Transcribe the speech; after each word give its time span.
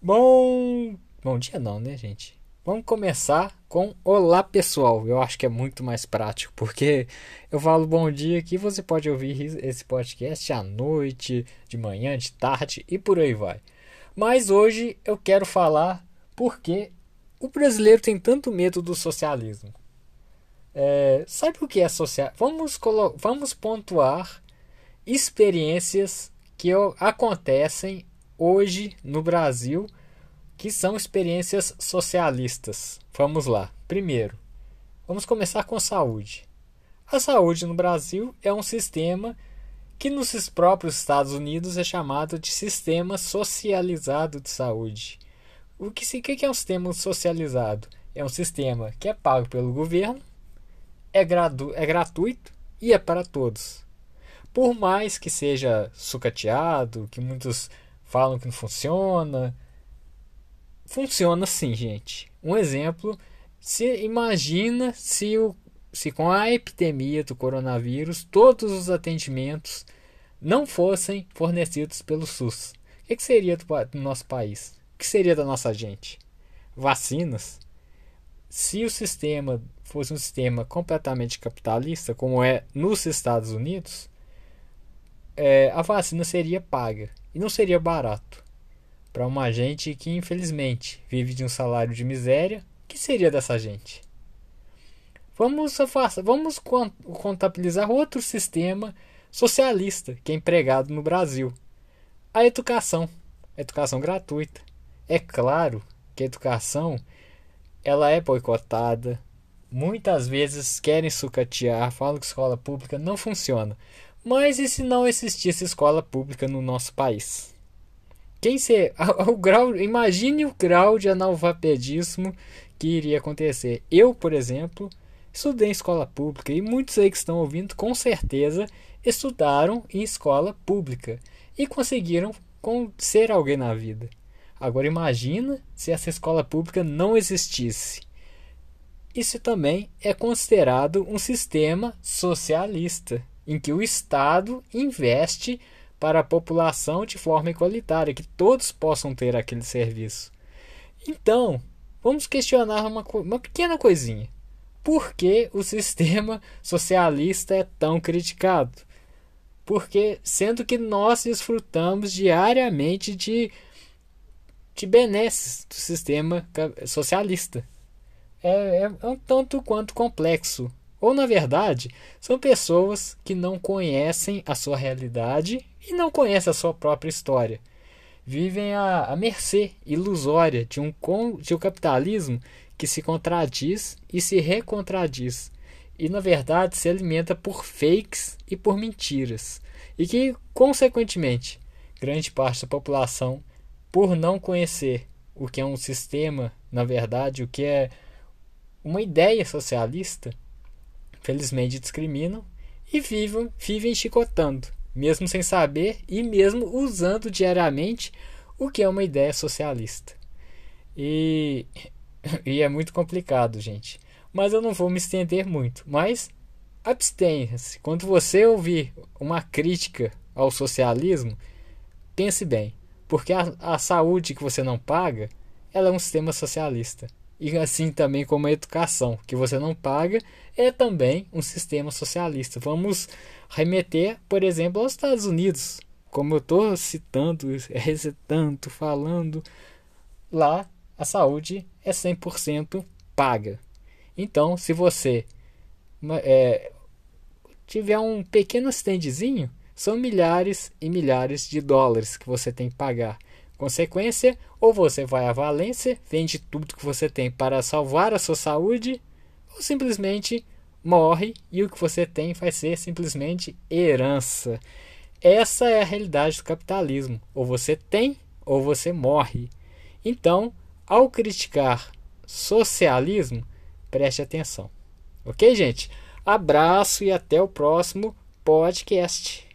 Bom, 0.00 0.96
bom 1.24 1.38
dia 1.40 1.58
não, 1.58 1.80
né, 1.80 1.96
gente? 1.96 2.38
Vamos 2.64 2.84
começar 2.84 3.52
com 3.68 3.96
olá 4.04 4.44
pessoal. 4.44 5.04
Eu 5.08 5.20
acho 5.20 5.36
que 5.36 5.44
é 5.44 5.48
muito 5.48 5.82
mais 5.82 6.06
prático, 6.06 6.52
porque 6.54 7.08
eu 7.50 7.58
falo 7.58 7.84
bom 7.84 8.08
dia 8.08 8.38
aqui, 8.38 8.56
você 8.56 8.80
pode 8.80 9.10
ouvir 9.10 9.58
esse 9.60 9.84
podcast 9.84 10.52
à 10.52 10.62
noite, 10.62 11.44
de 11.68 11.76
manhã, 11.76 12.16
de 12.16 12.32
tarde 12.32 12.84
e 12.88 12.96
por 12.96 13.18
aí 13.18 13.34
vai. 13.34 13.60
Mas 14.14 14.50
hoje 14.50 14.96
eu 15.04 15.18
quero 15.18 15.44
falar 15.44 16.06
porque 16.36 16.92
o 17.40 17.48
brasileiro 17.48 18.00
tem 18.00 18.20
tanto 18.20 18.52
medo 18.52 18.80
do 18.80 18.94
socialismo. 18.94 19.74
É, 20.72 21.24
sabe 21.26 21.58
o 21.60 21.66
que 21.66 21.80
é 21.80 21.88
social? 21.88 22.30
Vamos, 22.36 22.78
vamos 23.16 23.52
pontuar 23.52 24.40
experiências 25.04 26.30
que 26.56 26.70
acontecem 27.00 28.06
hoje 28.38 28.96
no 29.02 29.20
Brasil 29.20 29.86
que 30.56 30.70
são 30.70 30.96
experiências 30.96 31.74
socialistas. 31.78 33.00
Vamos 33.12 33.46
lá. 33.46 33.70
Primeiro, 33.86 34.38
vamos 35.06 35.26
começar 35.26 35.64
com 35.64 35.78
saúde. 35.78 36.48
A 37.10 37.20
saúde 37.20 37.66
no 37.66 37.74
Brasil 37.74 38.34
é 38.42 38.52
um 38.52 38.62
sistema 38.62 39.36
que 39.98 40.10
nos 40.10 40.48
próprios 40.48 40.96
Estados 40.96 41.32
Unidos 41.32 41.76
é 41.76 41.84
chamado 41.84 42.38
de 42.38 42.50
sistema 42.50 43.18
socializado 43.18 44.40
de 44.40 44.48
saúde. 44.48 45.18
O 45.78 45.90
que, 45.90 46.04
o 46.18 46.22
que 46.22 46.44
é 46.44 46.50
um 46.50 46.54
sistema 46.54 46.92
socializado? 46.92 47.88
É 48.14 48.24
um 48.24 48.28
sistema 48.28 48.92
que 48.98 49.08
é 49.08 49.14
pago 49.14 49.48
pelo 49.48 49.72
governo, 49.72 50.20
é, 51.12 51.24
gradu, 51.24 51.72
é 51.74 51.86
gratuito 51.86 52.52
e 52.80 52.92
é 52.92 52.98
para 52.98 53.24
todos. 53.24 53.84
Por 54.52 54.74
mais 54.74 55.18
que 55.18 55.30
seja 55.30 55.90
sucateado, 55.94 57.08
que 57.10 57.20
muitos 57.20 57.70
falam 58.08 58.38
que 58.38 58.46
não 58.46 58.52
funciona, 58.52 59.54
funciona 60.86 61.46
sim, 61.46 61.74
gente. 61.74 62.32
Um 62.42 62.56
exemplo, 62.56 63.16
se 63.60 64.02
imagina 64.02 64.92
se 64.94 65.38
o 65.38 65.54
se 65.92 66.10
com 66.10 66.30
a 66.30 66.50
epidemia 66.50 67.24
do 67.24 67.34
coronavírus 67.34 68.22
todos 68.22 68.70
os 68.70 68.90
atendimentos 68.90 69.86
não 70.40 70.66
fossem 70.66 71.26
fornecidos 71.34 72.02
pelo 72.02 72.26
SUS. 72.26 72.72
O 73.02 73.06
que, 73.08 73.16
que 73.16 73.22
seria 73.22 73.56
do, 73.56 73.64
do 73.64 73.98
nosso 73.98 74.24
país? 74.26 74.78
O 74.94 74.98
que 74.98 75.06
seria 75.06 75.34
da 75.34 75.44
nossa 75.44 75.72
gente? 75.72 76.18
Vacinas? 76.76 77.58
Se 78.48 78.84
o 78.84 78.90
sistema 78.90 79.62
fosse 79.82 80.12
um 80.12 80.16
sistema 80.16 80.64
completamente 80.64 81.38
capitalista, 81.38 82.14
como 82.14 82.42
é 82.42 82.64
nos 82.74 83.06
Estados 83.06 83.50
Unidos, 83.50 84.08
é, 85.38 85.70
a 85.72 85.82
vacina 85.82 86.24
seria 86.24 86.60
paga 86.60 87.08
e 87.32 87.38
não 87.38 87.48
seria 87.48 87.78
barato 87.78 88.42
para 89.12 89.24
uma 89.24 89.52
gente 89.52 89.94
que 89.94 90.10
infelizmente 90.10 91.00
vive 91.08 91.32
de 91.32 91.44
um 91.44 91.48
salário 91.48 91.94
de 91.94 92.04
miséria. 92.04 92.64
Que 92.88 92.98
seria 92.98 93.30
dessa 93.30 93.58
gente? 93.58 94.00
Vamos, 95.36 95.76
vamos 96.24 96.58
contabilizar 96.58 97.90
outro 97.90 98.20
sistema 98.20 98.94
socialista 99.30 100.16
que 100.24 100.32
é 100.32 100.34
empregado 100.34 100.92
no 100.92 101.02
Brasil: 101.02 101.52
a 102.34 102.44
educação, 102.44 103.08
a 103.56 103.60
educação 103.60 104.00
gratuita. 104.00 104.60
É 105.06 105.18
claro 105.18 105.82
que 106.16 106.24
a 106.24 106.26
educação 106.26 106.98
ela 107.84 108.10
é 108.10 108.20
boicotada. 108.20 109.20
Muitas 109.70 110.26
vezes 110.26 110.80
querem 110.80 111.10
sucatear, 111.10 111.92
falam 111.92 112.18
que 112.18 112.26
escola 112.26 112.56
pública 112.56 112.98
não 112.98 113.16
funciona. 113.16 113.76
Mas 114.28 114.58
e 114.58 114.68
se 114.68 114.82
não 114.82 115.08
existisse 115.08 115.64
escola 115.64 116.02
pública 116.02 116.46
no 116.46 116.60
nosso 116.60 116.92
país? 116.92 117.54
Quem 118.42 118.58
ser 118.58 118.92
o 119.26 119.34
grau, 119.34 119.74
imagine 119.74 120.44
o 120.44 120.54
grau 120.54 120.98
de 120.98 121.08
analfabetismo 121.08 122.36
que 122.78 122.88
iria 122.88 123.16
acontecer. 123.16 123.82
Eu, 123.90 124.14
por 124.14 124.34
exemplo, 124.34 124.90
estudei 125.32 125.68
em 125.68 125.70
escola 125.70 126.06
pública 126.06 126.52
e 126.52 126.60
muitos 126.60 126.98
aí 126.98 127.10
que 127.10 127.16
estão 127.16 127.38
ouvindo 127.38 127.74
com 127.74 127.94
certeza 127.94 128.66
estudaram 129.02 129.82
em 129.88 130.02
escola 130.02 130.54
pública 130.66 131.18
e 131.56 131.66
conseguiram 131.66 132.34
ser 132.98 133.32
alguém 133.32 133.56
na 133.56 133.72
vida. 133.72 134.10
Agora 134.60 134.86
imagina 134.86 135.58
se 135.74 135.90
essa 135.90 136.10
escola 136.10 136.44
pública 136.44 136.84
não 136.84 137.16
existisse. 137.16 138.02
Isso 139.14 139.40
também 139.40 139.88
é 140.02 140.12
considerado 140.12 141.06
um 141.08 141.16
sistema 141.16 141.96
socialista, 142.02 143.24
em 143.48 143.58
que 143.58 143.72
o 143.72 143.82
Estado 143.82 144.62
investe 144.74 145.58
para 145.98 146.20
a 146.20 146.24
população 146.24 147.06
de 147.06 147.16
forma 147.16 147.48
igualitária, 147.48 148.12
que 148.12 148.22
todos 148.22 148.70
possam 148.70 149.14
ter 149.14 149.34
aquele 149.34 149.62
serviço. 149.62 150.30
Então, 151.08 151.60
vamos 152.02 152.26
questionar 152.26 152.86
uma, 152.86 153.02
uma 153.02 153.40
pequena 153.40 153.78
coisinha. 153.78 154.28
Por 154.84 155.14
que 155.14 155.48
o 155.54 155.62
sistema 155.62 156.42
socialista 156.62 157.54
é 157.54 157.66
tão 157.78 157.98
criticado? 157.98 158.82
Porque, 159.64 160.20
sendo 160.22 160.64
que 160.64 160.76
nós 160.76 161.24
desfrutamos 161.24 162.12
diariamente 162.12 163.16
de, 163.16 163.50
de 164.74 164.86
benesses 164.86 165.64
do 165.68 165.74
sistema 165.74 166.46
socialista. 166.86 167.66
É, 168.42 168.82
é 168.82 169.06
um 169.06 169.16
tanto 169.16 169.60
quanto 169.62 169.94
complexo 169.94 170.70
ou, 171.00 171.14
na 171.14 171.26
verdade, 171.26 171.90
são 172.20 172.38
pessoas 172.38 173.16
que 173.24 173.34
não 173.34 173.58
conhecem 173.58 174.42
a 174.46 174.54
sua 174.54 174.76
realidade 174.76 175.64
e 175.88 175.92
não 175.92 176.10
conhecem 176.10 176.50
a 176.50 176.54
sua 176.54 176.74
própria 176.74 177.08
história. 177.08 177.60
Vivem 178.26 178.74
à, 178.74 179.04
à 179.04 179.16
mercê 179.16 179.72
ilusória 179.86 180.64
de 180.64 180.80
um, 180.80 180.92
de 181.40 181.54
um 181.54 181.58
capitalismo 181.58 182.40
que 182.76 182.86
se 182.86 183.00
contradiz 183.02 183.96
e 184.12 184.20
se 184.20 184.38
recontradis, 184.40 185.50
e 185.98 186.08
na 186.08 186.20
verdade 186.20 186.76
se 186.76 186.88
alimenta 186.88 187.34
por 187.34 187.64
fakes 187.64 188.38
e 188.48 188.56
por 188.56 188.76
mentiras, 188.76 189.60
e 189.98 190.06
que, 190.06 190.34
consequentemente, 190.54 191.58
grande 192.00 192.30
parte 192.30 192.62
da 192.62 192.68
população, 192.68 193.42
por 193.90 194.14
não 194.14 194.38
conhecer 194.38 195.08
o 195.34 195.48
que 195.48 195.60
é 195.60 195.64
um 195.64 195.76
sistema, 195.76 196.52
na 196.70 196.84
verdade, 196.84 197.42
o 197.42 197.48
que 197.48 197.64
é 197.64 197.90
uma 198.84 199.02
ideia 199.02 199.44
socialista, 199.44 200.30
felizmente 201.28 201.78
discriminam 201.78 202.42
e 202.90 203.02
vivem, 203.02 203.52
vivem 203.58 203.94
chicotando, 203.94 204.66
mesmo 204.94 205.28
sem 205.28 205.42
saber 205.42 205.98
e 206.08 206.22
mesmo 206.22 206.74
usando 206.74 207.30
diariamente 207.30 208.10
o 208.56 208.70
que 208.70 208.82
é 208.82 208.88
uma 208.88 209.04
ideia 209.04 209.30
socialista. 209.34 210.14
E, 210.96 211.66
e 212.46 212.62
é 212.62 212.68
muito 212.70 212.94
complicado, 212.94 213.60
gente. 213.60 214.00
Mas 214.32 214.54
eu 214.54 214.62
não 214.62 214.72
vou 214.72 214.88
me 214.88 214.96
estender 214.96 215.44
muito. 215.44 215.84
Mas 215.86 216.30
abstenha-se. 216.82 217.78
Quando 217.80 218.06
você 218.06 218.46
ouvir 218.46 218.94
uma 219.20 219.42
crítica 219.42 220.10
ao 220.34 220.50
socialismo, 220.50 221.36
pense 222.16 222.46
bem. 222.46 222.72
Porque 223.06 223.34
a, 223.34 223.54
a 223.60 223.78
saúde 223.78 224.34
que 224.34 224.42
você 224.42 224.62
não 224.62 224.78
paga, 224.78 225.28
ela 225.74 225.90
é 225.90 225.92
um 225.92 225.98
sistema 225.98 226.32
socialista 226.32 227.06
e 227.40 227.56
assim 227.56 227.92
também 227.92 228.24
como 228.24 228.46
a 228.46 228.52
educação, 228.52 229.18
que 229.26 229.36
você 229.36 229.58
não 229.58 229.74
paga, 229.74 230.20
é 230.56 230.72
também 230.72 231.26
um 231.32 231.40
sistema 231.40 231.90
socialista. 231.90 232.58
Vamos 232.58 233.08
remeter, 233.48 234.18
por 234.28 234.42
exemplo, 234.42 234.82
aos 234.82 234.92
Estados 234.92 235.24
Unidos, 235.24 235.80
como 236.10 236.34
eu 236.34 236.38
estou 236.38 236.76
citando, 236.76 237.46
recitando, 237.70 238.68
falando, 238.68 239.42
lá 240.32 240.68
a 240.96 241.04
saúde 241.04 241.66
é 241.84 241.90
100% 241.90 242.84
paga. 243.14 243.60
Então, 244.16 244.56
se 244.56 244.72
você 244.72 245.24
é, 246.24 246.72
tiver 247.66 247.98
um 247.98 248.24
pequeno 248.24 248.68
standzinho, 248.70 249.48
são 249.74 249.96
milhares 249.96 250.72
e 250.80 250.90
milhares 250.90 251.48
de 251.48 251.60
dólares 251.60 252.16
que 252.16 252.26
você 252.26 252.50
tem 252.50 252.68
que 252.68 252.74
pagar. 252.74 253.16
Consequência, 253.58 254.38
ou 254.60 254.72
você 254.72 255.04
vai 255.04 255.26
à 255.26 255.32
Valência, 255.32 255.98
vende 256.08 256.38
tudo 256.38 256.76
que 256.76 256.84
você 256.84 257.10
tem 257.10 257.28
para 257.28 257.60
salvar 257.60 258.14
a 258.14 258.18
sua 258.18 258.36
saúde, 258.36 259.02
ou 259.54 259.60
simplesmente 259.60 260.46
morre 260.82 261.34
e 261.50 261.62
o 261.62 261.68
que 261.68 261.78
você 261.78 262.06
tem 262.06 262.32
vai 262.32 262.52
ser 262.52 262.78
simplesmente 262.78 263.56
herança. 263.68 264.60
Essa 265.20 265.68
é 265.68 265.82
a 265.82 265.84
realidade 265.84 266.36
do 266.36 266.44
capitalismo. 266.44 267.20
Ou 267.34 267.44
você 267.44 267.74
tem 267.74 268.16
ou 268.46 268.62
você 268.62 268.92
morre. 268.92 269.50
Então, 270.04 270.52
ao 270.86 271.10
criticar 271.10 271.90
socialismo, 272.26 273.44
preste 273.90 274.22
atenção. 274.22 274.70
Ok, 275.24 275.54
gente? 275.54 275.90
Abraço 276.24 277.02
e 277.02 277.10
até 277.10 277.42
o 277.42 277.48
próximo 277.48 278.14
podcast. 278.44 279.47